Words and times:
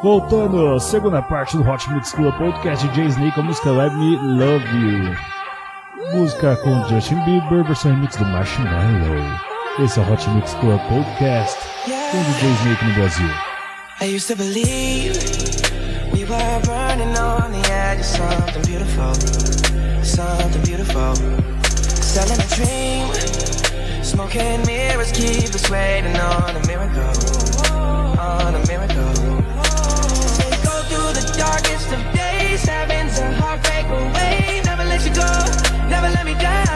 Voltando, 0.00 0.78
segunda 0.78 1.20
parte 1.20 1.56
do 1.56 1.68
Hot 1.68 1.90
Mix 1.90 2.12
Club 2.12 2.32
Podcast 2.38 2.88
Jay 2.94 3.06
Snake 3.06 3.40
a 3.40 3.42
música 3.42 3.72
Let 3.72 3.92
Me 3.94 4.16
Love 4.16 4.64
You. 4.68 5.16
Música 6.12 6.56
com 6.62 6.88
Justin 6.88 7.16
Bieber, 7.24 7.64
versão 7.64 7.90
remix 7.90 8.14
do 8.14 8.24
Marshmallow. 8.24 9.40
Esse 9.82 9.98
é 9.98 10.02
o 10.02 10.12
Hot 10.12 10.30
Mix 10.30 10.54
Club 10.54 10.80
Podcast 10.88 11.58
com 11.84 12.16
o 12.16 12.24
DJ 12.24 12.48
Snake 12.60 12.84
no 12.84 12.94
Brasil. 12.94 13.28
I 14.00 14.14
used 14.14 14.28
to 14.28 14.36
believe 14.36 15.18
we 16.12 16.24
were 16.24 16.60
burning 16.64 17.18
on 17.18 17.50
the 17.50 17.68
edge 17.72 17.98
of 17.98 18.06
something 18.06 18.62
beautiful, 18.66 19.14
something 20.04 20.62
beautiful. 20.62 21.14
Selling 22.00 22.38
a 22.38 22.46
dream, 22.54 24.04
smoking 24.04 24.64
mirrors 24.64 25.10
keep 25.10 25.52
us 25.52 25.68
waiting 25.68 26.16
on 26.16 26.54
a 26.54 26.66
miracle, 26.68 28.20
on 28.20 28.54
a 28.54 28.66
miracle. 28.68 29.37
Of 32.66 33.24
a 33.24 33.32
heartbreak 33.34 33.86
away. 33.86 34.60
Never 34.64 34.84
let 34.84 35.04
you 35.04 35.14
go, 35.14 35.88
never 35.88 36.08
let 36.08 36.24
me 36.24 36.34
down. 36.34 36.67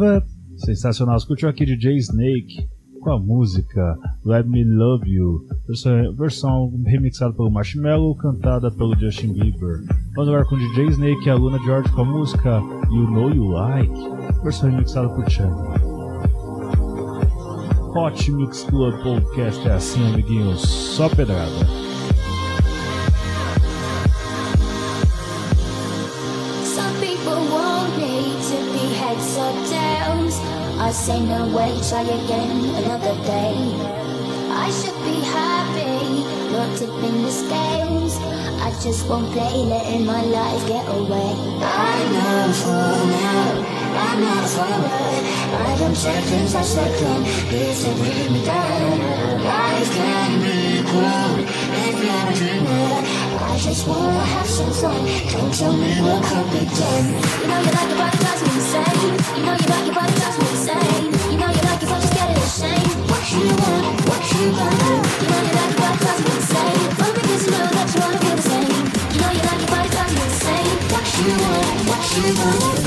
Up. 0.00 0.26
Sensacional. 0.56 1.16
Escutou 1.16 1.48
aqui 1.48 1.64
DJ 1.64 1.96
Snake 1.98 2.68
com 3.00 3.12
a 3.12 3.18
música 3.20 3.96
Let 4.24 4.46
Me 4.46 4.64
Love 4.64 5.08
You, 5.08 5.46
versão, 5.66 6.14
versão 6.16 6.82
remixada 6.84 7.32
pelo 7.32 7.50
Marshmello, 7.50 8.16
cantada 8.16 8.70
pelo 8.70 8.98
Justin 8.98 9.32
Bieber. 9.32 9.82
Vamos 10.14 10.28
agora 10.28 10.44
com 10.44 10.58
DJ 10.58 10.86
Snake 10.86 11.26
e 11.26 11.30
a 11.30 11.36
Luna 11.36 11.58
George 11.60 11.88
com 11.92 12.00
a 12.00 12.04
música 12.04 12.60
You 12.90 13.10
Know 13.10 13.30
You 13.30 13.48
Like, 13.50 13.94
versão 14.42 14.70
remixada 14.70 15.08
por 15.08 15.30
Chan. 15.30 15.52
Hot 17.94 18.32
Mix 18.32 18.64
Club 18.64 18.94
Podcast 19.02 19.68
é 19.68 19.72
assim, 19.72 20.04
amiguinhos, 20.12 20.60
só 20.60 21.08
pedrada. 21.08 21.85
I 30.96 30.98
say 30.98 31.20
no 31.20 31.44
way, 31.54 31.78
try 31.90 32.00
again 32.00 32.74
another 32.74 33.14
day. 33.28 33.54
I 34.48 34.70
should 34.72 34.96
be 35.04 35.20
happy, 35.28 36.24
not 36.50 36.74
tipping 36.78 37.22
the 37.22 37.30
scales. 37.30 38.16
I 38.64 38.70
just 38.82 39.06
won't 39.06 39.30
play, 39.30 39.66
letting 39.66 40.06
my 40.06 40.22
life 40.22 40.66
get 40.66 40.88
away. 40.88 41.32
I 41.60 41.96
know 42.14 42.48
for 42.62 42.96
now, 43.12 43.44
I'm 44.04 44.20
not 44.22 44.48
forward. 44.48 45.24
I 45.68 45.76
don't 45.78 45.94
check 45.94 46.24
things 46.24 46.54
as 46.54 46.74
they 46.74 46.90
come, 46.98 47.24
please 47.50 47.84
don't 47.84 47.98
bring 47.98 48.32
me 48.32 48.42
down. 48.46 48.98
Life 49.44 49.90
can 49.92 50.40
be 50.40 50.82
cruel 50.88 51.44
if 51.84 51.96
you're 52.04 52.24
a 52.24 52.34
dreamer. 52.40 53.35
I 53.56 53.58
just 53.58 53.88
wanna 53.88 54.20
have 54.20 54.46
some 54.46 54.70
fun. 54.70 55.00
Don't 55.32 55.48
tell 55.48 55.72
me 55.72 55.88
what 56.04 56.22
could 56.28 56.44
be 56.52 56.60
done. 56.76 57.08
You 57.40 57.48
know 57.48 57.56
you 57.64 57.72
like 57.72 57.88
your 57.88 57.96
body 57.96 58.18
drives 58.20 58.42
me 58.44 58.52
insane. 58.52 59.16
You 59.32 59.42
know 59.48 59.56
you 59.56 59.68
like 59.72 59.86
your 59.88 59.96
body 59.96 60.12
drives 60.12 60.36
me 60.36 60.44
insane. 60.52 61.04
You 61.32 61.38
know 61.40 61.48
you 61.56 61.62
like 61.64 61.80
it, 61.80 61.88
so 61.88 61.96
just 61.96 62.12
get 62.12 62.36
it 62.36 62.44
ashamed. 62.44 62.92
What 63.08 63.24
you 63.32 63.48
want, 63.56 63.96
what 64.12 64.20
you 64.28 64.44
want. 64.52 64.76
You 64.76 65.28
know 65.32 65.40
you 65.40 65.52
like 65.56 65.72
your 65.72 65.80
body 65.80 65.96
drives 66.04 66.20
me 66.20 66.36
insane. 66.36 66.84
Only 67.00 67.16
because 67.16 67.42
you 67.48 67.52
know 67.56 67.64
that 67.72 67.88
you 67.88 68.00
wanna 68.04 68.20
feel 68.20 68.36
the 68.36 68.44
same. 68.44 68.76
You 69.16 69.20
know 69.24 69.32
you 69.32 69.42
like 69.48 69.60
your 69.64 69.72
body 69.72 69.88
drives 69.88 70.12
me 70.12 70.20
insane. 70.28 70.76
What 70.92 71.06
you 71.16 71.32
want, 71.40 71.72
what 71.88 72.04
you 72.12 72.28
want. 72.36 72.84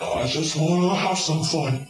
I 0.00 0.26
just 0.26 0.56
wanna 0.56 0.94
have 0.96 1.18
some 1.18 1.44
fun. 1.44 1.84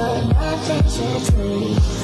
but 0.00 0.24
nothing 0.28 0.82
to 0.82 1.32
prove. 1.32 1.99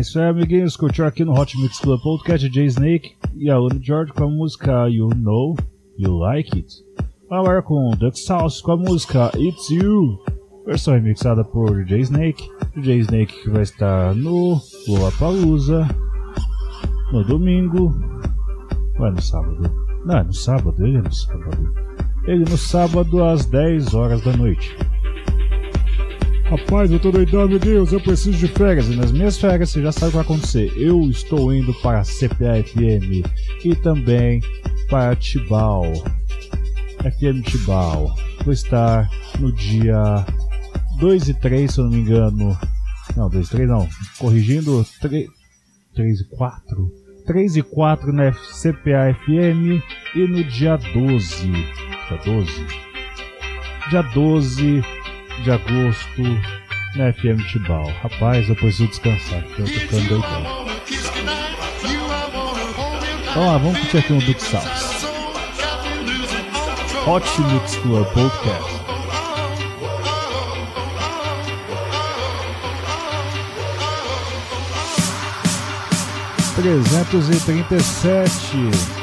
Isso 0.00 0.18
aí, 0.18 0.28
amiguinhos. 0.28 0.76
Curtiu 0.76 1.04
aqui 1.04 1.24
no 1.24 1.38
Hot 1.38 1.54
Mix 1.58 1.78
Club 1.80 2.00
Podcast 2.00 2.48
Jay 2.50 2.66
Snake 2.66 3.12
e 3.36 3.50
a 3.50 3.58
Luna 3.58 3.78
George 3.80 4.12
com 4.12 4.24
a 4.24 4.30
música 4.30 4.88
You 4.88 5.10
Know 5.10 5.56
You 5.98 6.16
Like 6.16 6.56
It. 6.56 6.74
Agora 7.30 7.62
com 7.62 7.90
Duck 7.90 8.18
Sauce 8.18 8.62
com 8.62 8.72
a 8.72 8.76
música 8.76 9.30
It's 9.36 9.70
You, 9.70 10.18
versão 10.64 10.94
remixada 10.94 11.44
por 11.44 11.84
Jay 11.86 12.00
Snake. 12.00 12.42
Jay 12.82 13.00
Snake 13.00 13.42
que 13.42 13.50
vai 13.50 13.62
estar 13.62 14.14
no 14.14 14.60
Lollapalooza 14.88 15.86
no 17.12 17.24
domingo. 17.24 17.92
Ou 18.98 19.06
é 19.06 19.10
no 19.10 19.20
sábado? 19.20 19.70
Não, 20.06 20.16
é 20.16 20.24
no 20.24 20.32
sábado, 20.32 20.86
ele 20.86 20.98
é 20.98 21.02
no 21.02 21.12
sábado. 21.12 21.74
Ele 22.24 22.44
no 22.44 22.56
sábado 22.56 23.22
às 23.22 23.46
10 23.46 23.94
horas 23.94 24.22
da 24.22 24.34
noite. 24.36 24.74
Rapaz, 26.52 26.92
eu 26.92 27.00
tô 27.00 27.10
doidão, 27.10 27.48
meu 27.48 27.58
Deus, 27.58 27.92
eu 27.92 28.00
preciso 28.00 28.36
de 28.36 28.46
férias. 28.46 28.86
E 28.86 28.94
nas 28.94 29.10
minhas 29.10 29.38
férias 29.38 29.70
você 29.70 29.80
já 29.80 29.90
sabe 29.90 30.08
o 30.08 30.10
que 30.10 30.16
vai 30.16 30.24
acontecer. 30.24 30.70
Eu 30.76 31.00
estou 31.08 31.50
indo 31.50 31.72
para 31.80 32.00
a 32.00 32.04
CPA 32.04 32.62
FM 32.62 33.24
e 33.64 33.74
também 33.74 34.42
para 34.90 35.16
Tibau. 35.16 35.82
FM 36.98 37.42
Tibau. 37.42 38.14
Vou 38.44 38.52
estar 38.52 39.08
no 39.40 39.50
dia 39.50 40.26
2 40.98 41.30
e 41.30 41.34
3, 41.40 41.72
se 41.72 41.78
eu 41.80 41.84
não 41.84 41.92
me 41.92 42.00
engano. 42.00 42.58
Não, 43.16 43.30
2 43.30 43.46
e 43.46 43.50
3 43.50 43.68
não. 43.70 43.88
Corrigindo, 44.18 44.84
3, 45.00 45.30
3 45.94 46.20
e 46.20 46.24
4. 46.36 46.92
3 47.24 47.56
e 47.56 47.62
4 47.62 48.12
na 48.12 48.30
CPA 48.30 49.16
FM 49.24 49.82
e 50.14 50.28
no 50.28 50.44
dia 50.44 50.76
12. 50.76 51.50
Dia 51.50 52.18
12? 52.22 52.66
Dia 53.88 54.02
12 54.02 55.01
de 55.42 55.50
agosto 55.50 56.22
na 56.96 57.12
FM 57.12 57.42
Tibau. 57.50 57.92
Rapaz, 58.02 58.48
eu 58.48 58.56
preciso 58.56 58.88
descansar, 58.88 59.42
porque 59.42 59.62
eu 59.62 59.66
tô 59.66 59.72
ficando 59.72 60.08
doidão. 60.08 60.66
Vamos 63.34 63.48
lá, 63.48 63.58
vamos 63.58 63.78
curtir 63.78 63.98
aqui 63.98 64.12
um 64.12 64.18
Duke 64.18 64.42
South. 64.42 65.02
Hot 67.06 67.42
Mix 67.42 67.76
Club 67.76 68.06
Podcast. 68.12 68.82
Trezentos 76.54 77.28
e 77.30 77.40
trinta 77.44 77.76
e 77.76 77.80
sete. 77.80 79.01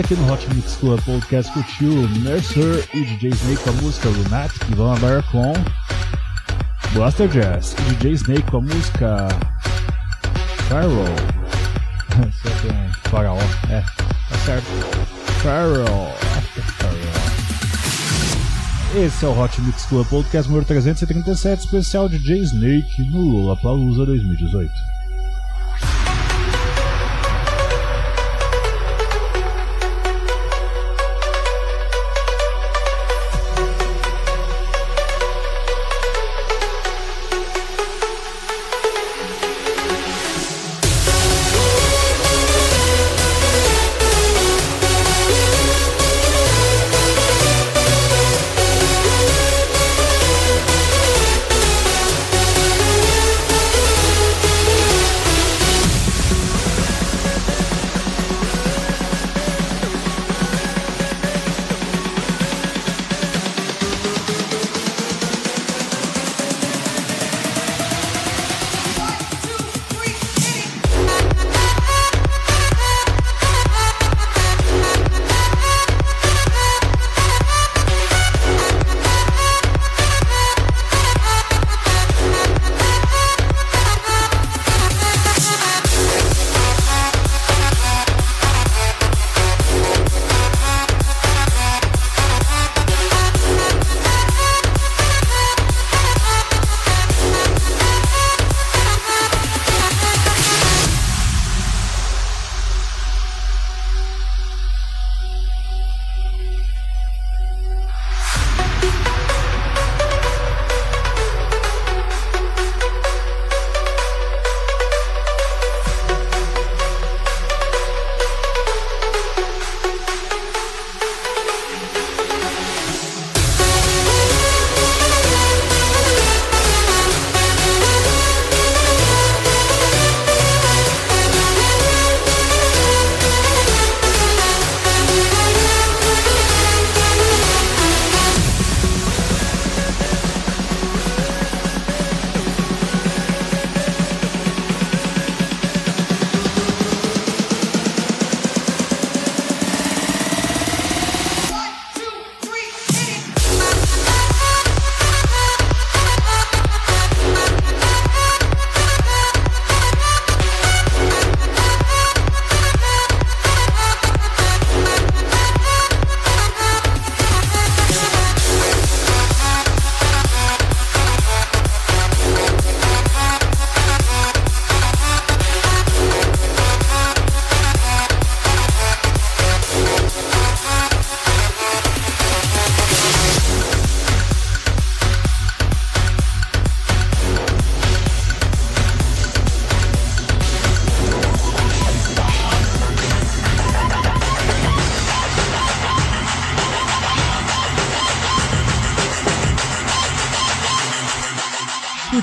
Aqui 0.00 0.14
no 0.14 0.32
Hot 0.32 0.54
Mix 0.54 0.76
Club 0.76 1.00
Podcast 1.02 1.52
curtiu 1.52 2.08
Mercer 2.20 2.88
e 2.94 3.04
DJ 3.04 3.30
Snake 3.30 3.62
com 3.62 3.70
a 3.70 3.72
música 3.74 4.08
Lunatic. 4.08 4.62
Vamos 4.74 4.98
agora 4.98 5.22
com 5.24 5.52
Blaster 6.94 7.28
Jazz 7.28 7.74
e 7.78 7.94
DJ 7.94 8.12
Snake 8.12 8.50
com 8.50 8.58
a 8.58 8.60
música 8.62 9.28
Pharaoh. 10.68 11.04
Só 12.42 12.50
tem 12.62 12.70
um 12.70 13.10
faraó, 13.10 13.38
é, 13.68 13.80
tá 13.82 14.38
certo. 14.46 14.66
Pharaoh. 15.42 16.14
Esse 18.96 19.24
é 19.24 19.28
o 19.28 19.38
Hot 19.38 19.60
Mix 19.60 19.84
Club 19.84 20.06
Podcast 20.08 20.48
número 20.48 20.66
337, 20.66 21.64
especial 21.64 22.08
DJ 22.08 22.38
Snake 22.38 23.02
no 23.10 23.20
Lollapalooza 23.20 24.06
2018. 24.06 24.99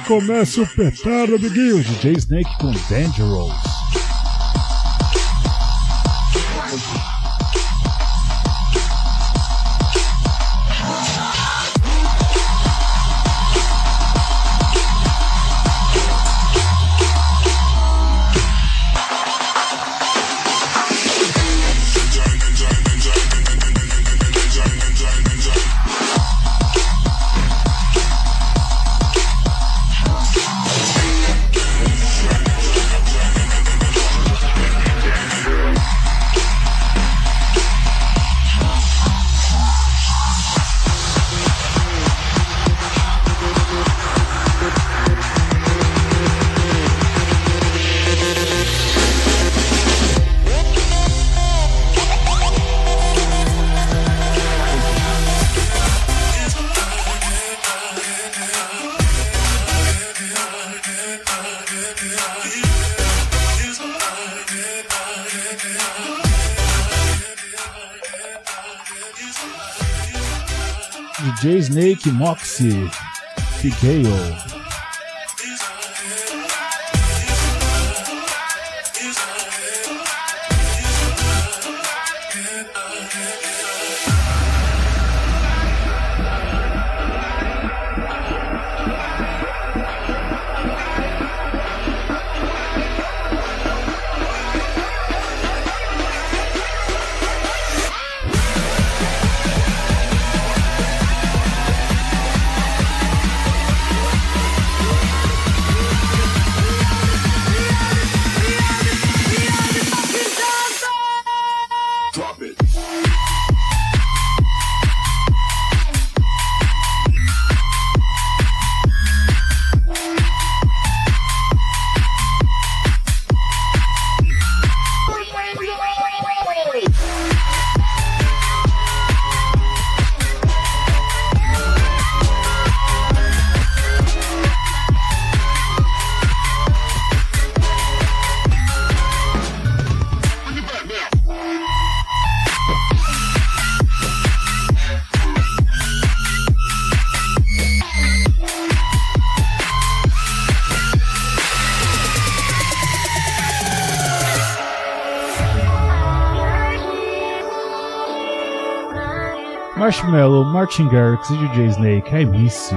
Começa 0.07 0.61
o 0.61 0.67
petardo, 0.67 1.35
amiguinho. 1.35 1.83
DJ 1.83 2.13
Snake 2.13 2.57
com 2.59 2.71
Dangerous. 2.89 3.76
Snake 71.47 72.11
Moxie 72.11 72.89
Drop 112.13 112.41
it. 112.41 113.06
Marshmello, 159.87 160.43
Martin 160.43 160.89
Garrix 160.89 161.29
e 161.29 161.37
DJ 161.37 161.71
Snake. 161.71 162.13
I 162.13 162.25
miss 162.25 162.73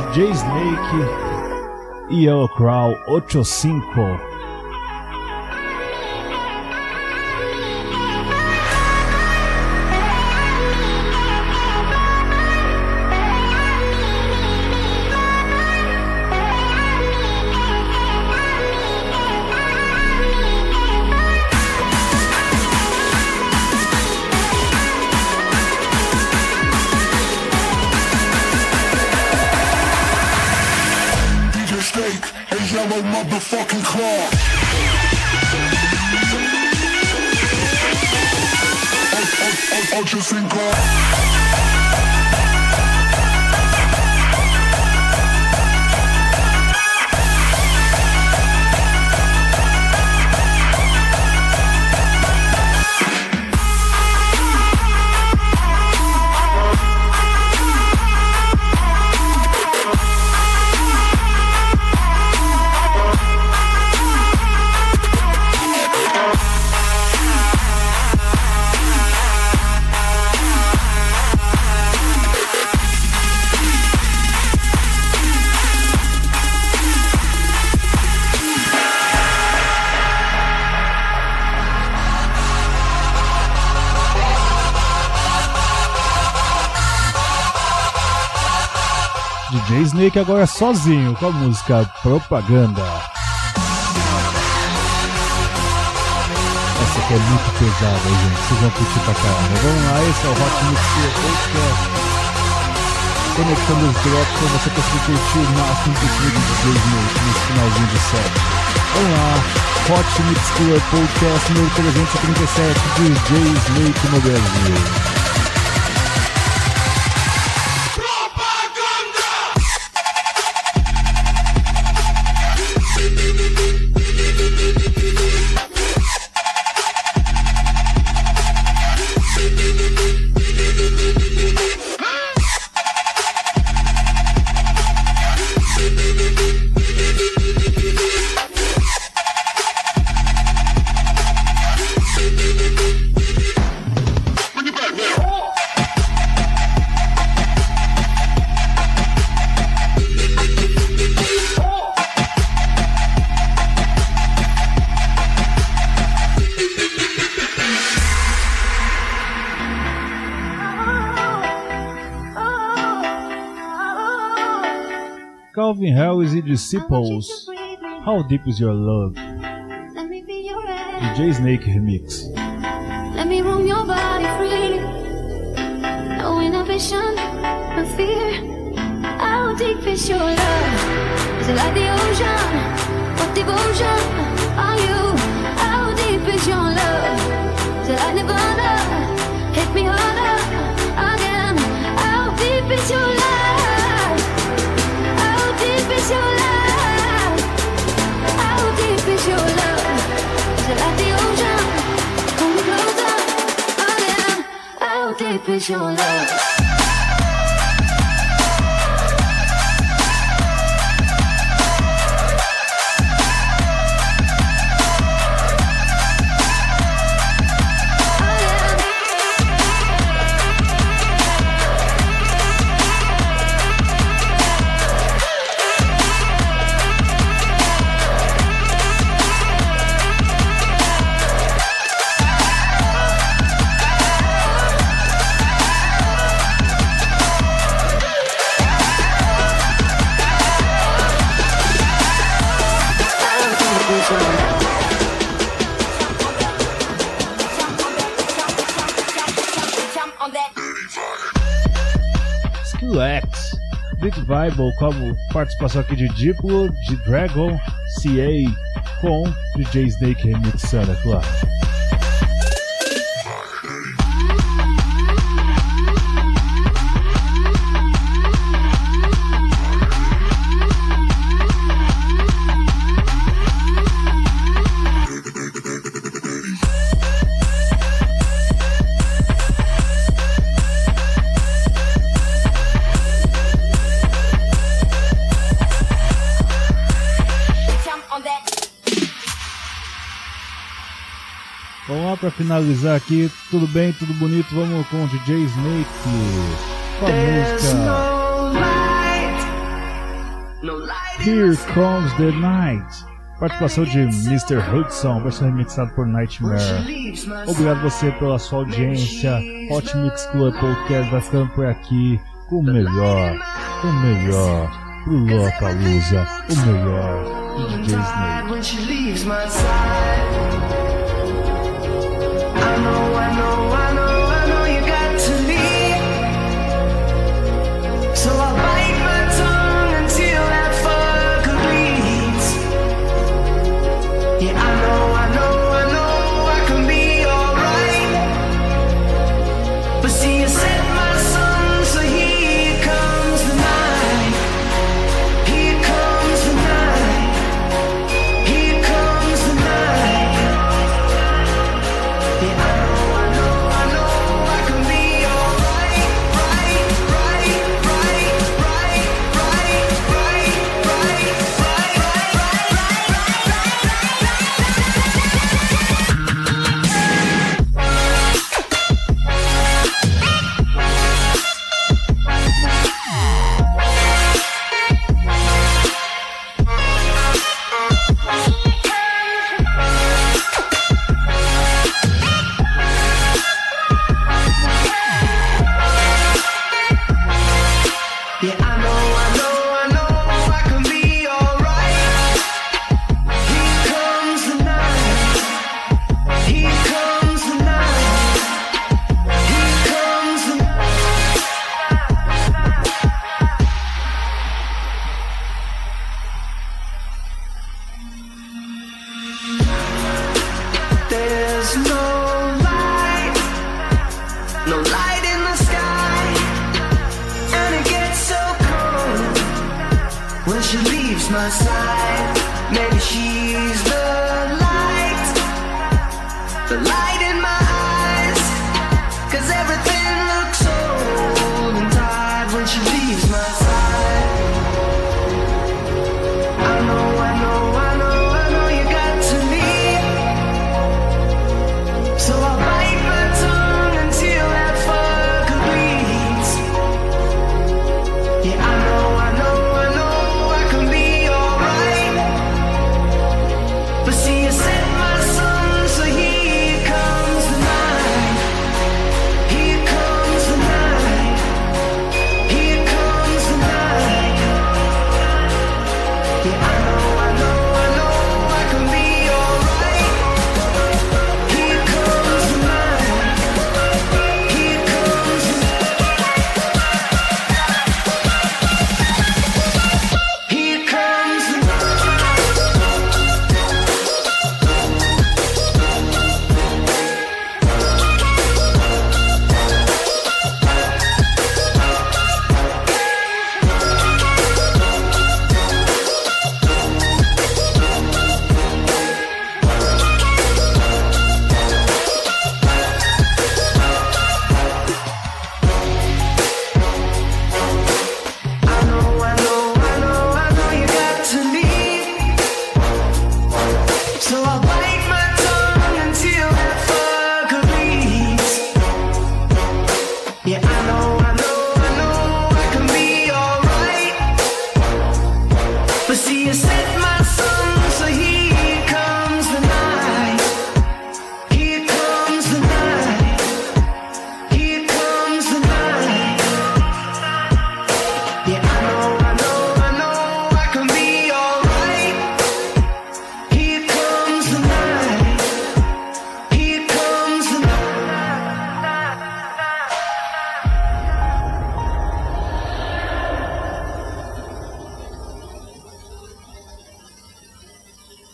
you. 0.00 0.14
J 0.14 0.34
Snake 0.34 2.10
e 2.10 2.24
Yellow 2.24 2.48
Crow 2.48 2.96
85 3.08 4.29
Snake 90.00 90.18
agora 90.18 90.46
sozinho 90.46 91.12
com 91.12 91.26
a 91.26 91.30
música 91.30 91.84
Propaganda. 92.00 92.80
Essa 96.80 96.98
aqui 97.00 97.12
é 97.12 97.18
muito 97.18 97.52
pesada, 97.58 98.00
gente. 98.08 98.40
Vocês 98.40 98.60
vão 98.60 98.70
curtir 98.70 99.00
pra 99.00 99.12
caramba. 99.12 99.60
Vamos 99.60 99.84
lá, 99.84 100.00
esse 100.08 100.24
é 100.24 100.28
o 100.28 100.32
Hot 100.32 100.56
Mix 100.64 100.80
Podcast. 101.20 101.84
Conectando 103.36 103.84
os 103.84 103.96
drops 104.00 104.32
pra 104.40 104.48
você 104.56 104.70
conseguir 104.70 105.04
curtir 105.04 105.36
o 105.36 105.52
máximo 105.60 105.92
possível 106.00 106.32
de 106.32 106.40
DJ 106.48 106.64
Snake 106.80 107.20
nesse 107.20 107.44
finalzinho 107.44 107.88
de 107.88 108.00
set. 108.00 108.32
Vamos 108.94 109.12
lá, 109.20 109.36
Hot 109.84 110.08
Mix 110.22 110.40
Club 110.56 110.80
Podcast 110.88 111.44
número 111.52 111.70
337, 111.76 112.72
DJ 112.96 113.36
Snake 113.68 114.00
no 114.08 114.18
Brasil. 114.22 115.19
Calvin 166.20 166.26
Harris 166.26 166.34
e 166.34 166.42
Disciples. 166.42 167.46
How 168.04 168.22
Deep 168.22 168.46
Is 168.46 168.60
Your 168.60 168.74
Love? 168.74 169.14
DJ 171.14 171.34
Snake 171.34 171.64
Remix. 171.64 172.30
Let 173.14 173.26
me 173.26 173.40
roam 173.40 173.66
your 173.66 173.86
body 173.86 174.26
freely. 174.36 174.80
No 176.18 176.40
inhibition, 176.40 177.16
fear. 177.96 178.32
How 179.18 179.54
deep 179.54 179.86
is 179.86 180.08
your 180.08 180.18
love? 180.18 181.40
Is 181.40 181.48
it 181.48 181.56
like 181.56 181.74
the 181.74 181.88
ocean? 181.88 183.16
What 183.16 183.34
devotion 183.34 184.29
Your 205.68 205.78
love. 205.78 206.59
Skill 252.90 253.02
X. 253.02 253.56
Big 254.00 254.18
Bible 254.22 254.74
como 254.78 255.16
participação 255.32 255.82
aqui 255.82 255.94
de 255.94 256.08
Diplo, 256.08 256.70
de 256.88 256.96
Dragon, 257.04 257.56
CA 258.02 259.00
com 259.00 259.24
DJ 259.56 259.84
Snake 259.84 260.26
remixando, 260.26 260.90
é 260.90 260.96
claro. 260.96 261.59
Pra 292.20 292.30
finalizar 292.30 292.96
aqui, 292.96 293.32
tudo 293.50 293.66
bem, 293.68 293.94
tudo 293.94 294.12
bonito, 294.14 294.54
vamos 294.54 294.86
com 294.88 295.04
o 295.04 295.08
DJ 295.08 295.36
Snake 295.44 295.88
com 297.00 297.06
a 297.06 297.10
música 297.10 298.20
Here 301.24 301.56
Comes 301.72 302.12
the 302.18 302.30
Night. 302.32 302.86
Participação 303.38 303.84
de 303.84 304.00
Mr. 304.00 304.58
Hudson, 304.58 305.22
versão 305.22 305.48
remixada 305.48 305.90
por 305.92 306.06
Nightmare. 306.06 306.60
Obrigado 307.46 307.80
você 307.80 308.10
pela 308.12 308.38
sua 308.38 308.58
audiência. 308.58 309.40
Hot 309.70 309.96
Mix 309.96 310.26
Club 310.26 310.54
Podcast 310.60 311.10
vai 311.10 311.22
ficando 311.22 311.48
por 311.54 311.64
aqui 311.64 312.20
com 312.50 312.58
o 312.58 312.62
melhor, 312.62 313.34
o 313.82 313.92
melhor 314.02 314.70
pro 315.04 315.16
Lollapalooza, 315.16 316.28
o 316.50 316.56
melhor 316.66 317.24
DJ 317.82 317.98
Snake. 319.14 320.89
Know, 322.82 323.14
I 323.14 323.36
know, 323.36 323.79